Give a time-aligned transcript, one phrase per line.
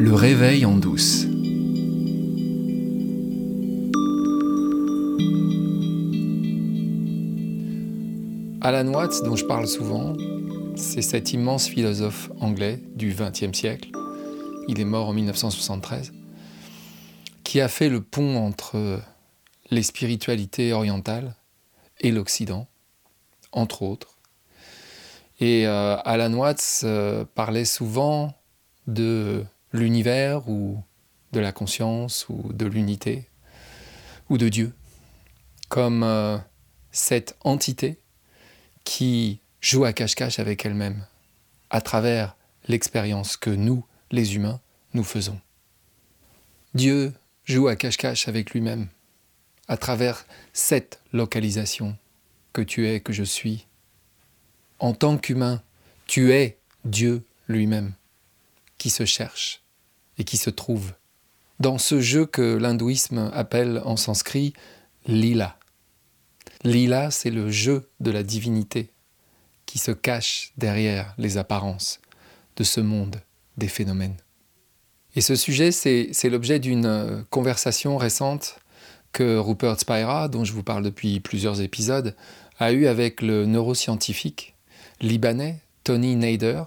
[0.00, 1.24] Le réveil en douce.
[8.60, 10.16] Alan Watts, dont je parle souvent,
[10.76, 13.90] c'est cet immense philosophe anglais du XXe siècle.
[14.68, 16.12] Il est mort en 1973,
[17.42, 19.00] qui a fait le pont entre
[19.72, 21.34] les spiritualités orientales
[22.00, 22.68] et l'Occident,
[23.50, 24.18] entre autres.
[25.40, 28.32] Et euh, Alan Watts euh, parlait souvent
[28.86, 30.82] de l'univers ou
[31.32, 33.28] de la conscience ou de l'unité
[34.28, 34.72] ou de Dieu
[35.68, 36.38] comme euh,
[36.90, 37.98] cette entité
[38.84, 41.04] qui joue à cache-cache avec elle-même
[41.70, 42.36] à travers
[42.68, 44.60] l'expérience que nous, les humains,
[44.94, 45.38] nous faisons.
[46.74, 47.12] Dieu
[47.44, 48.88] joue à cache-cache avec lui-même
[49.68, 51.96] à travers cette localisation
[52.54, 53.66] que tu es, que je suis.
[54.78, 55.62] En tant qu'humain,
[56.06, 57.92] tu es Dieu lui-même
[58.78, 59.62] qui se cherche
[60.18, 60.92] et qui se trouve
[61.60, 64.52] dans ce jeu que l'hindouisme appelle en sanskrit
[65.06, 65.56] lila.
[66.64, 68.90] Lila, c'est le jeu de la divinité
[69.66, 72.00] qui se cache derrière les apparences
[72.56, 73.20] de ce monde
[73.56, 74.16] des phénomènes.
[75.14, 78.60] Et ce sujet, c'est l'objet d'une conversation récente
[79.12, 82.14] que Rupert Spira, dont je vous parle depuis plusieurs épisodes,
[82.58, 84.54] a eu avec le neuroscientifique
[85.00, 86.64] libanais Tony Nader,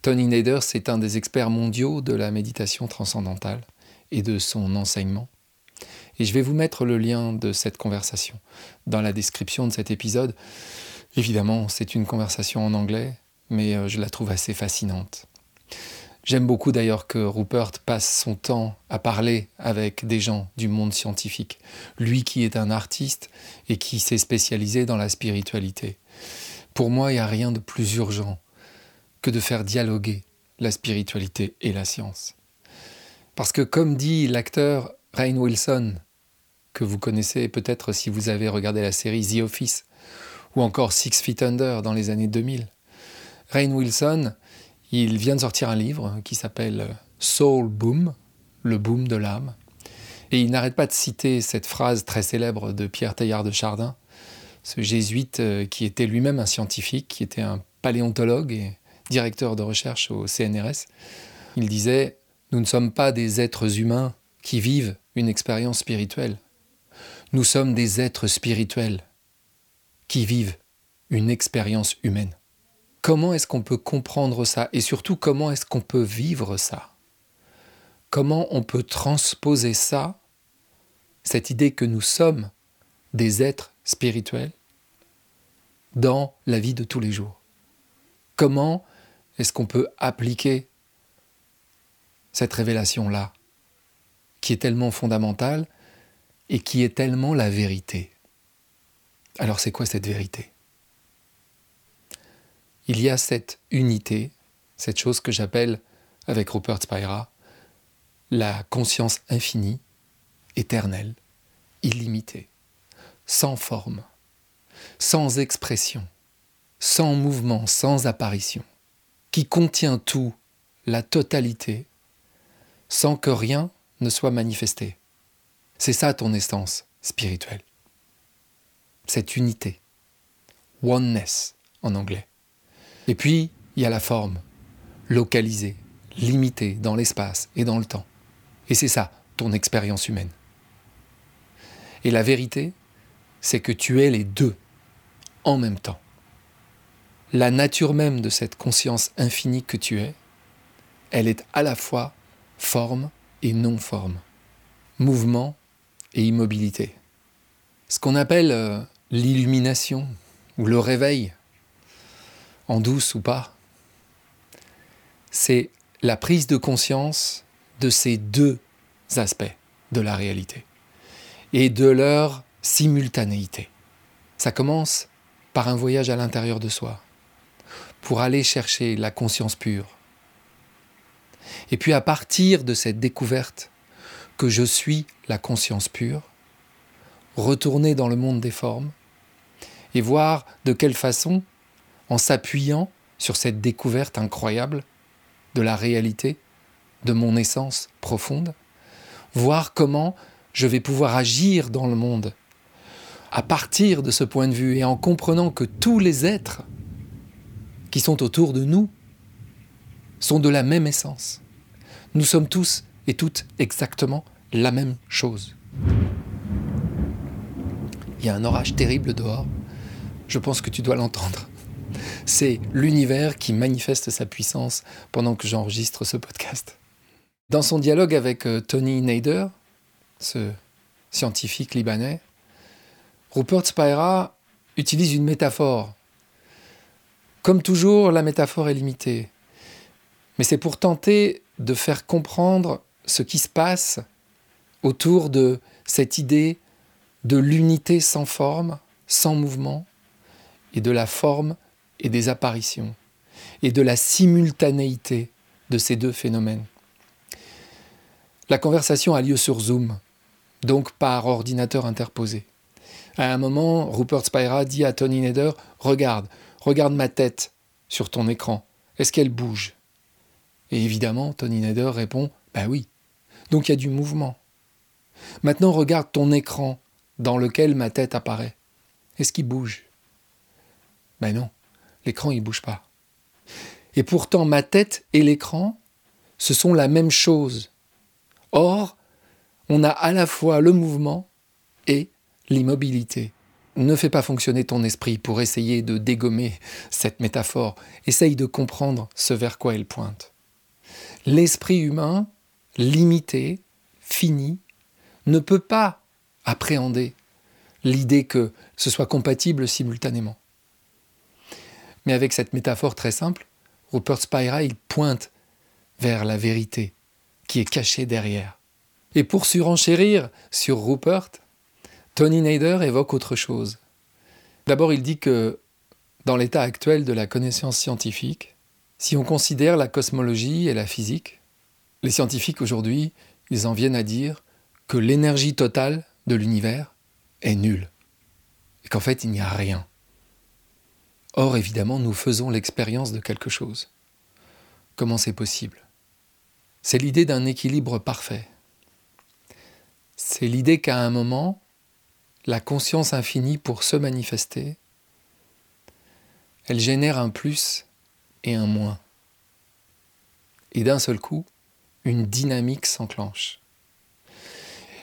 [0.00, 3.62] Tony Nader, c'est un des experts mondiaux de la méditation transcendantale
[4.12, 5.28] et de son enseignement.
[6.18, 8.38] Et je vais vous mettre le lien de cette conversation
[8.86, 10.36] dans la description de cet épisode.
[11.16, 13.14] Évidemment, c'est une conversation en anglais,
[13.50, 15.26] mais euh, je la trouve assez fascinante.
[16.22, 20.92] J'aime beaucoup d'ailleurs que Rupert passe son temps à parler avec des gens du monde
[20.92, 21.58] scientifique,
[21.98, 23.30] lui qui est un artiste
[23.68, 25.96] et qui s'est spécialisé dans la spiritualité.
[26.74, 28.38] Pour moi, il n'y a rien de plus urgent
[29.22, 30.24] que de faire dialoguer
[30.58, 32.34] la spiritualité et la science.
[33.34, 35.94] Parce que comme dit l'acteur Rain Wilson,
[36.72, 39.84] que vous connaissez peut-être si vous avez regardé la série The Office,
[40.56, 42.68] ou encore Six Feet Under dans les années 2000,
[43.50, 44.32] Rain Wilson,
[44.90, 48.14] il vient de sortir un livre qui s'appelle Soul Boom,
[48.62, 49.54] le boom de l'âme,
[50.30, 53.96] et il n'arrête pas de citer cette phrase très célèbre de Pierre Teilhard de Chardin,
[54.62, 58.76] ce jésuite euh, qui était lui-même un scientifique, qui était un paléontologue
[59.10, 60.86] directeur de recherche au CNRS,
[61.56, 62.18] il disait
[62.52, 66.38] Nous ne sommes pas des êtres humains qui vivent une expérience spirituelle.
[67.32, 69.02] Nous sommes des êtres spirituels
[70.06, 70.56] qui vivent
[71.10, 72.34] une expérience humaine.
[73.02, 74.68] Comment est-ce qu'on peut comprendre ça?
[74.72, 76.90] Et surtout comment est-ce qu'on peut vivre ça?
[78.10, 80.20] Comment on peut transposer ça,
[81.22, 82.50] cette idée que nous sommes
[83.14, 84.52] des êtres spirituels,
[85.94, 87.40] dans la vie de tous les jours?
[88.36, 88.84] Comment
[89.38, 90.68] est-ce qu'on peut appliquer
[92.32, 93.32] cette révélation-là,
[94.40, 95.66] qui est tellement fondamentale
[96.48, 98.12] et qui est tellement la vérité?
[99.38, 100.52] Alors c'est quoi cette vérité?
[102.88, 104.32] Il y a cette unité,
[104.76, 105.80] cette chose que j'appelle,
[106.26, 107.30] avec Rupert Spira,
[108.30, 109.80] la conscience infinie,
[110.56, 111.14] éternelle,
[111.82, 112.48] illimitée,
[113.26, 114.02] sans forme,
[114.98, 116.06] sans expression,
[116.80, 118.64] sans mouvement, sans apparition
[119.30, 120.34] qui contient tout,
[120.86, 121.86] la totalité,
[122.88, 124.96] sans que rien ne soit manifesté.
[125.76, 127.60] C'est ça ton essence spirituelle.
[129.06, 129.80] Cette unité.
[130.82, 132.26] Oneness en anglais.
[133.06, 134.40] Et puis, il y a la forme,
[135.08, 135.76] localisée,
[136.16, 138.06] limitée dans l'espace et dans le temps.
[138.68, 140.30] Et c'est ça, ton expérience humaine.
[142.04, 142.72] Et la vérité,
[143.40, 144.56] c'est que tu es les deux
[145.44, 146.00] en même temps
[147.32, 150.14] la nature même de cette conscience infinie que tu es,
[151.10, 152.14] elle est à la fois
[152.58, 153.10] forme
[153.42, 154.18] et non-forme,
[154.98, 155.56] mouvement
[156.14, 156.94] et immobilité.
[157.88, 158.80] Ce qu'on appelle euh,
[159.10, 160.06] l'illumination
[160.58, 161.32] ou le réveil,
[162.66, 163.54] en douce ou pas,
[165.30, 165.70] c'est
[166.02, 167.44] la prise de conscience
[167.80, 168.58] de ces deux
[169.16, 169.56] aspects
[169.92, 170.64] de la réalité
[171.52, 173.68] et de leur simultanéité.
[174.36, 175.08] Ça commence
[175.54, 177.00] par un voyage à l'intérieur de soi,
[178.08, 179.84] pour aller chercher la conscience pure.
[181.70, 183.70] Et puis à partir de cette découverte
[184.38, 186.22] que je suis la conscience pure,
[187.36, 188.92] retourner dans le monde des formes
[189.94, 191.42] et voir de quelle façon,
[192.08, 194.84] en s'appuyant sur cette découverte incroyable
[195.54, 196.38] de la réalité,
[197.04, 198.54] de mon essence profonde,
[199.34, 200.16] voir comment
[200.54, 202.32] je vais pouvoir agir dans le monde
[203.32, 206.62] à partir de ce point de vue et en comprenant que tous les êtres
[207.90, 208.88] qui sont autour de nous
[210.20, 211.40] sont de la même essence,
[212.14, 215.54] Nous sommes tous et toutes exactement la même chose.
[218.18, 219.46] Il y a un orage terrible dehors.
[220.26, 221.48] Je pense que tu dois l'entendre.
[222.26, 224.82] C'est l'univers qui manifeste sa puissance
[225.12, 226.78] pendant que j'enregistre ce podcast.
[227.50, 229.46] Dans son dialogue avec euh, Tony Nader,
[230.18, 230.50] ce
[231.10, 232.20] scientifique libanais,
[233.30, 234.36] Rupert Spira
[234.76, 235.94] utilise une métaphore.
[237.48, 239.30] Comme toujours, la métaphore est limitée.
[240.36, 244.00] Mais c'est pour tenter de faire comprendre ce qui se passe
[244.82, 246.58] autour de cette idée
[247.24, 249.86] de l'unité sans forme, sans mouvement,
[250.74, 251.56] et de la forme
[252.00, 252.94] et des apparitions,
[253.62, 255.30] et de la simultanéité
[255.70, 256.66] de ces deux phénomènes.
[258.50, 259.98] La conversation a lieu sur Zoom,
[260.60, 262.44] donc par ordinateur interposé.
[263.16, 266.28] À un moment, Rupert Spira dit à Tony Nader Regarde,
[266.60, 267.52] regarde ma tête
[267.88, 268.66] sur ton écran.
[268.98, 269.74] Est-ce qu'elle bouge?
[270.70, 272.88] Et évidemment, Tony Nader répond Ben oui.
[273.50, 274.36] Donc il y a du mouvement.
[275.42, 276.78] Maintenant, regarde ton écran
[277.18, 278.56] dans lequel ma tête apparaît.
[279.18, 279.84] Est-ce qu'il bouge?
[281.20, 281.50] Ben non,
[282.04, 282.84] l'écran il bouge pas.
[283.94, 285.80] Et pourtant, ma tête et l'écran,
[286.36, 287.72] ce sont la même chose.
[288.52, 288.96] Or,
[289.68, 291.28] on a à la fois le mouvement
[291.86, 292.08] et
[292.48, 293.32] l'immobilité.
[293.78, 296.58] Ne fais pas fonctionner ton esprit pour essayer de dégommer
[296.90, 297.76] cette métaphore.
[298.08, 300.32] Essaye de comprendre ce vers quoi elle pointe.
[301.26, 302.26] L'esprit humain,
[302.76, 303.60] limité,
[304.00, 304.58] fini,
[305.26, 306.02] ne peut pas
[306.44, 307.14] appréhender
[307.84, 310.36] l'idée que ce soit compatible simultanément.
[312.04, 313.46] Mais avec cette métaphore très simple,
[313.92, 314.58] Rupert Spira,
[314.88, 315.30] pointe
[316.00, 316.94] vers la vérité
[317.46, 318.58] qui est cachée derrière.
[319.14, 321.30] Et pour surenchérir sur Rupert,
[322.18, 323.78] Tony Nader évoque autre chose.
[324.66, 325.60] D'abord, il dit que
[326.24, 328.56] dans l'état actuel de la connaissance scientifique,
[328.98, 331.40] si on considère la cosmologie et la physique,
[332.02, 333.12] les scientifiques aujourd'hui,
[333.50, 334.42] ils en viennent à dire
[334.88, 336.92] que l'énergie totale de l'univers
[337.42, 337.88] est nulle,
[338.84, 339.86] et qu'en fait il n'y a rien.
[341.34, 343.92] Or, évidemment, nous faisons l'expérience de quelque chose.
[344.96, 345.86] Comment c'est possible?
[346.82, 348.48] C'est l'idée d'un équilibre parfait.
[350.16, 351.62] C'est l'idée qu'à un moment,
[352.48, 354.78] la conscience infinie, pour se manifester,
[356.66, 357.84] elle génère un plus
[358.42, 358.98] et un moins.
[360.72, 361.44] Et d'un seul coup,
[362.04, 363.60] une dynamique s'enclenche.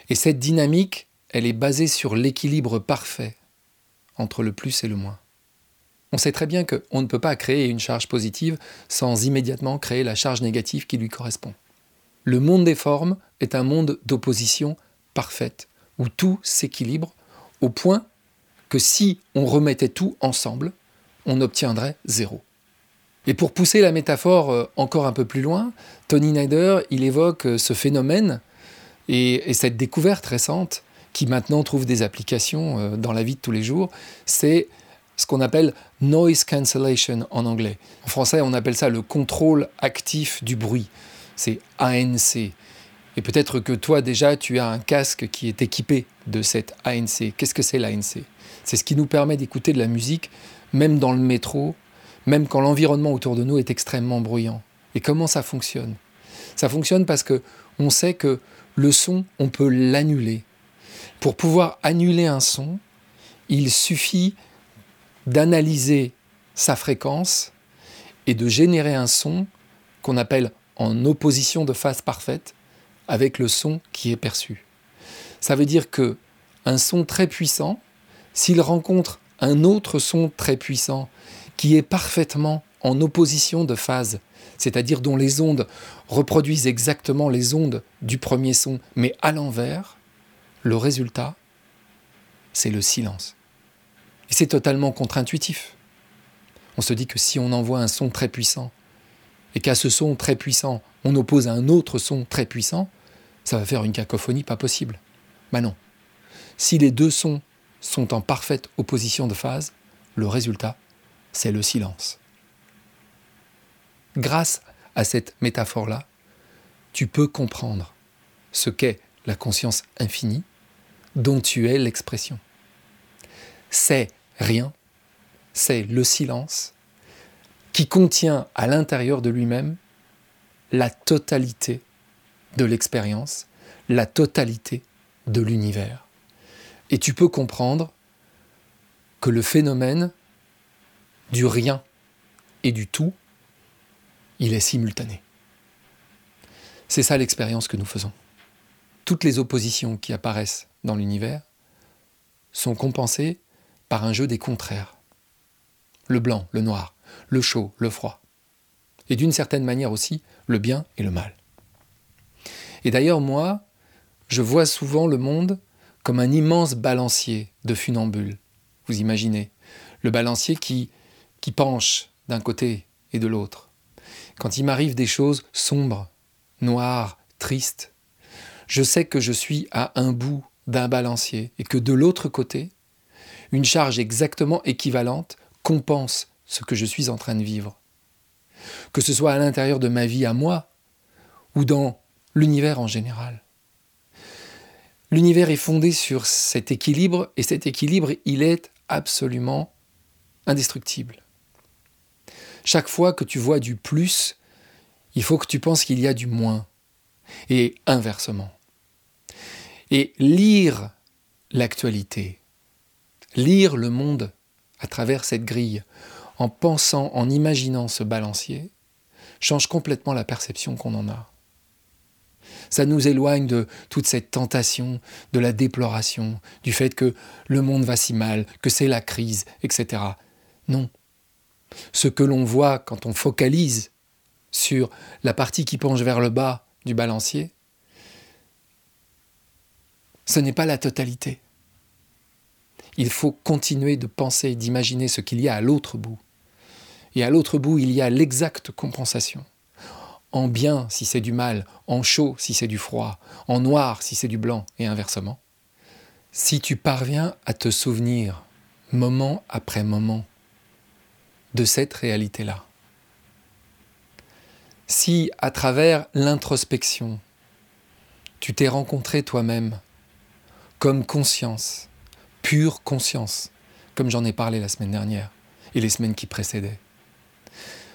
[0.09, 3.37] Et cette dynamique, elle est basée sur l'équilibre parfait
[4.17, 5.19] entre le plus et le moins.
[6.13, 8.57] On sait très bien qu'on ne peut pas créer une charge positive
[8.89, 11.53] sans immédiatement créer la charge négative qui lui correspond.
[12.23, 14.77] Le monde des formes est un monde d'opposition
[15.13, 15.67] parfaite,
[15.99, 17.13] où tout s'équilibre
[17.61, 18.05] au point
[18.69, 20.71] que si on remettait tout ensemble,
[21.25, 22.41] on obtiendrait zéro.
[23.27, 25.71] Et pour pousser la métaphore euh, encore un peu plus loin,
[26.07, 28.39] Tony Snyder, il évoque euh, ce phénomène
[29.07, 33.51] et, cette découverte récente, qui maintenant trouve des applications euh, dans la vie de tous
[33.51, 33.89] les jours,
[34.25, 34.67] c'est
[35.15, 37.77] ce qu'on appelle noise cancellation en anglais.
[38.03, 40.89] En français, on appelle ça le contrôle actif du bruit.
[41.35, 42.35] C'est ANC.
[43.17, 47.33] Et peut-être que toi déjà, tu as un casque qui est équipé de cette ANC.
[47.37, 48.23] Qu'est-ce que c'est l'ANC
[48.63, 50.29] C'est ce qui nous permet d'écouter de la musique,
[50.73, 51.75] même dans le métro,
[52.25, 54.61] même quand l'environnement autour de nous est extrêmement bruyant.
[54.95, 55.95] Et comment ça fonctionne?
[56.55, 57.41] Ça fonctionne parce que
[57.79, 58.39] on sait que
[58.75, 60.43] le son, on peut l'annuler.
[61.19, 62.79] Pour pouvoir annuler un son,
[63.49, 64.35] il suffit
[65.27, 66.13] d'analyser
[66.55, 67.51] sa fréquence
[68.27, 69.45] et de générer un son
[70.01, 72.53] qu'on appelle en opposition de phase parfaite
[73.07, 74.65] avec le son qui est perçu.
[75.45, 76.17] Ça veut dire que
[76.65, 77.79] un son très puissant,
[78.33, 81.07] s'il rencontre un autre son très puissant
[81.55, 84.21] qui est parfaitement en opposition de phase,
[84.57, 85.67] c'est-à-dire dont les ondes
[86.07, 89.97] reproduisent exactement les ondes du premier son, mais à l'envers,
[90.63, 91.35] le résultat,
[92.51, 93.35] c'est le silence.
[94.31, 95.75] Et c'est totalement contre-intuitif.
[96.75, 98.71] On se dit que si on envoie un son très puissant,
[99.53, 102.89] et qu'à ce son très puissant, on oppose un autre son très puissant,
[103.43, 104.99] ça va faire une cacophonie pas possible.
[105.51, 105.75] Ben non.
[106.57, 107.41] Si les deux sons
[107.81, 109.73] sont en parfaite opposition de phase,
[110.15, 110.77] le résultat,
[111.31, 112.19] c'est le silence.
[114.17, 114.61] Grâce
[114.95, 116.07] à cette métaphore-là,
[116.93, 117.93] tu peux comprendre
[118.51, 120.43] ce qu'est la conscience infinie
[121.15, 122.39] dont tu es l'expression.
[123.69, 124.07] C'est
[124.39, 124.71] rien,
[125.53, 126.73] c'est le silence
[127.73, 129.75] qui contient à l'intérieur de lui-même
[130.71, 131.81] la totalité
[132.55, 133.47] de l'expérience,
[133.89, 134.81] la totalité
[135.27, 136.07] de l'univers.
[136.89, 137.91] Et tu peux comprendre
[139.21, 140.11] que le phénomène
[141.31, 141.83] du rien
[142.63, 143.13] et du tout,
[144.39, 145.21] il est simultané.
[146.87, 148.11] C'est ça l'expérience que nous faisons.
[149.05, 151.41] Toutes les oppositions qui apparaissent dans l'univers
[152.51, 153.39] sont compensées
[153.89, 154.95] par un jeu des contraires.
[156.07, 156.95] Le blanc, le noir,
[157.27, 158.21] le chaud, le froid.
[159.09, 161.35] Et d'une certaine manière aussi, le bien et le mal.
[162.83, 163.64] Et d'ailleurs, moi,
[164.35, 165.59] je vois souvent le monde
[166.03, 168.37] comme un immense balancier de funambules.
[168.85, 169.49] Vous imaginez
[170.01, 170.89] Le balancier qui,
[171.39, 173.69] qui penche d'un côté et de l'autre.
[174.37, 176.11] Quand il m'arrive des choses sombres,
[176.59, 177.93] noires, tristes,
[178.67, 182.71] je sais que je suis à un bout d'un balancier et que de l'autre côté,
[183.53, 187.79] une charge exactement équivalente compense ce que je suis en train de vivre.
[188.91, 190.73] Que ce soit à l'intérieur de ma vie à moi
[191.55, 192.01] ou dans
[192.33, 193.44] l'univers en général.
[195.11, 199.73] L'univers est fondé sur cet équilibre et cet équilibre, il est absolument
[200.47, 201.23] indestructible.
[202.63, 204.37] Chaque fois que tu vois du plus,
[205.13, 206.65] il faut que tu penses qu'il y a du moins.
[207.49, 208.51] Et inversement.
[209.89, 210.91] Et lire
[211.51, 212.39] l'actualité,
[213.35, 214.31] lire le monde
[214.79, 215.83] à travers cette grille,
[216.37, 218.71] en pensant, en imaginant ce balancier,
[219.39, 221.31] change complètement la perception qu'on en a.
[222.69, 224.99] Ça nous éloigne de toute cette tentation,
[225.33, 227.13] de la déploration, du fait que
[227.47, 230.01] le monde va si mal, que c'est la crise, etc.
[230.67, 230.89] Non.
[231.91, 233.91] Ce que l'on voit quand on focalise
[234.51, 234.89] sur
[235.23, 237.51] la partie qui penche vers le bas du balancier,
[240.25, 241.39] ce n'est pas la totalité.
[242.97, 246.17] Il faut continuer de penser, d'imaginer ce qu'il y a à l'autre bout.
[247.13, 249.45] Et à l'autre bout, il y a l'exacte compensation
[250.35, 254.15] en bien si c'est du mal, en chaud si c'est du froid, en noir si
[254.15, 255.39] c'est du blanc, et inversement.
[256.31, 258.43] Si tu parviens à te souvenir,
[258.91, 260.25] moment après moment,
[261.53, 262.65] de cette réalité-là,
[264.87, 267.19] si à travers l'introspection,
[268.41, 269.79] tu t'es rencontré toi-même
[270.79, 271.87] comme conscience,
[272.41, 273.51] pure conscience,
[273.95, 275.31] comme j'en ai parlé la semaine dernière
[275.73, 276.77] et les semaines qui précédaient,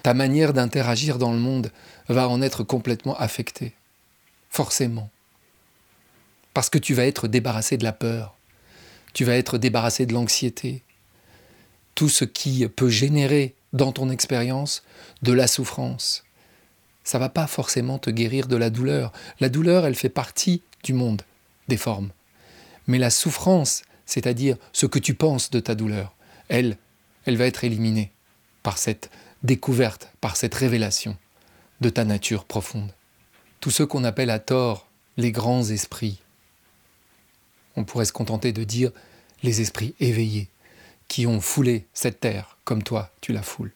[0.03, 1.71] ta manière d'interagir dans le monde
[2.09, 3.73] va en être complètement affectée.
[4.49, 5.09] Forcément.
[6.53, 8.35] Parce que tu vas être débarrassé de la peur,
[9.13, 10.83] tu vas être débarrassé de l'anxiété,
[11.95, 14.83] tout ce qui peut générer dans ton expérience
[15.21, 16.23] de la souffrance.
[17.03, 19.11] Ça va pas forcément te guérir de la douleur.
[19.39, 21.21] La douleur, elle fait partie du monde
[21.67, 22.11] des formes.
[22.87, 26.13] Mais la souffrance, c'est-à-dire ce que tu penses de ta douleur,
[26.49, 26.77] elle,
[27.25, 28.11] elle va être éliminée
[28.63, 29.09] par cette
[29.43, 31.17] découverte, par cette révélation
[31.81, 32.91] de ta nature profonde.
[33.59, 36.19] Tous ceux qu'on appelle à tort les grands esprits,
[37.75, 38.91] on pourrait se contenter de dire
[39.43, 40.47] les esprits éveillés,
[41.07, 43.73] qui ont foulé cette terre comme toi tu la foules.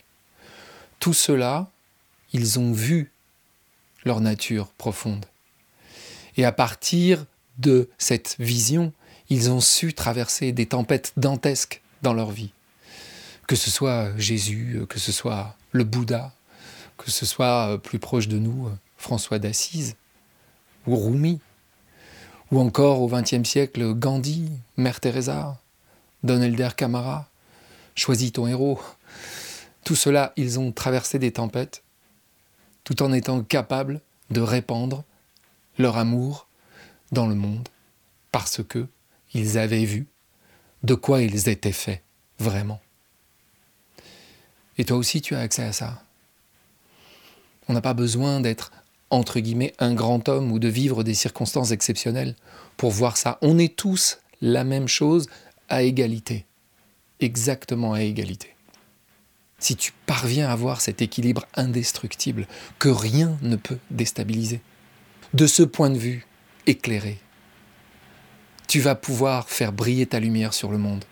[1.00, 1.70] Tout cela,
[2.34, 3.12] ils ont vu
[4.06, 5.26] leur nature profonde.
[6.38, 7.26] Et à partir
[7.58, 8.94] de cette vision,
[9.30, 12.52] ils ont su traverser des tempêtes dantesques dans leur vie.
[13.48, 16.34] Que ce soit Jésus, que ce soit le Bouddha,
[16.98, 19.96] que ce soit euh, plus proche de nous, euh, François d'Assise,
[20.88, 21.40] ou Rumi,
[22.52, 25.60] ou encore au XXe siècle Gandhi, Mère Teresa,
[26.24, 27.30] Don Elder Camara,
[27.96, 28.80] choisis ton héros.
[29.84, 31.84] Tout cela, ils ont traversé des tempêtes,
[32.84, 35.04] tout en étant capables de répandre
[35.78, 36.48] leur amour
[37.12, 37.68] dans le monde,
[38.32, 38.88] parce que
[39.34, 40.08] ils avaient vu
[40.84, 42.02] de quoi ils étaient faits
[42.40, 42.80] vraiment.
[44.78, 46.02] Et toi aussi, tu as accès à ça.
[47.68, 48.72] On n'a pas besoin d'être,
[49.10, 52.36] entre guillemets, un grand homme ou de vivre des circonstances exceptionnelles
[52.78, 53.38] pour voir ça.
[53.42, 55.28] On est tous la même chose
[55.70, 56.46] à égalité.
[57.20, 58.56] Exactement à égalité.
[59.58, 62.46] Si tu parviens à avoir cet équilibre indestructible
[62.78, 64.62] que rien ne peut déstabiliser,
[65.34, 66.28] de ce point de vue
[66.68, 67.18] éclairé,
[68.68, 71.06] tu vas pouvoir faire briller ta lumière sur le monde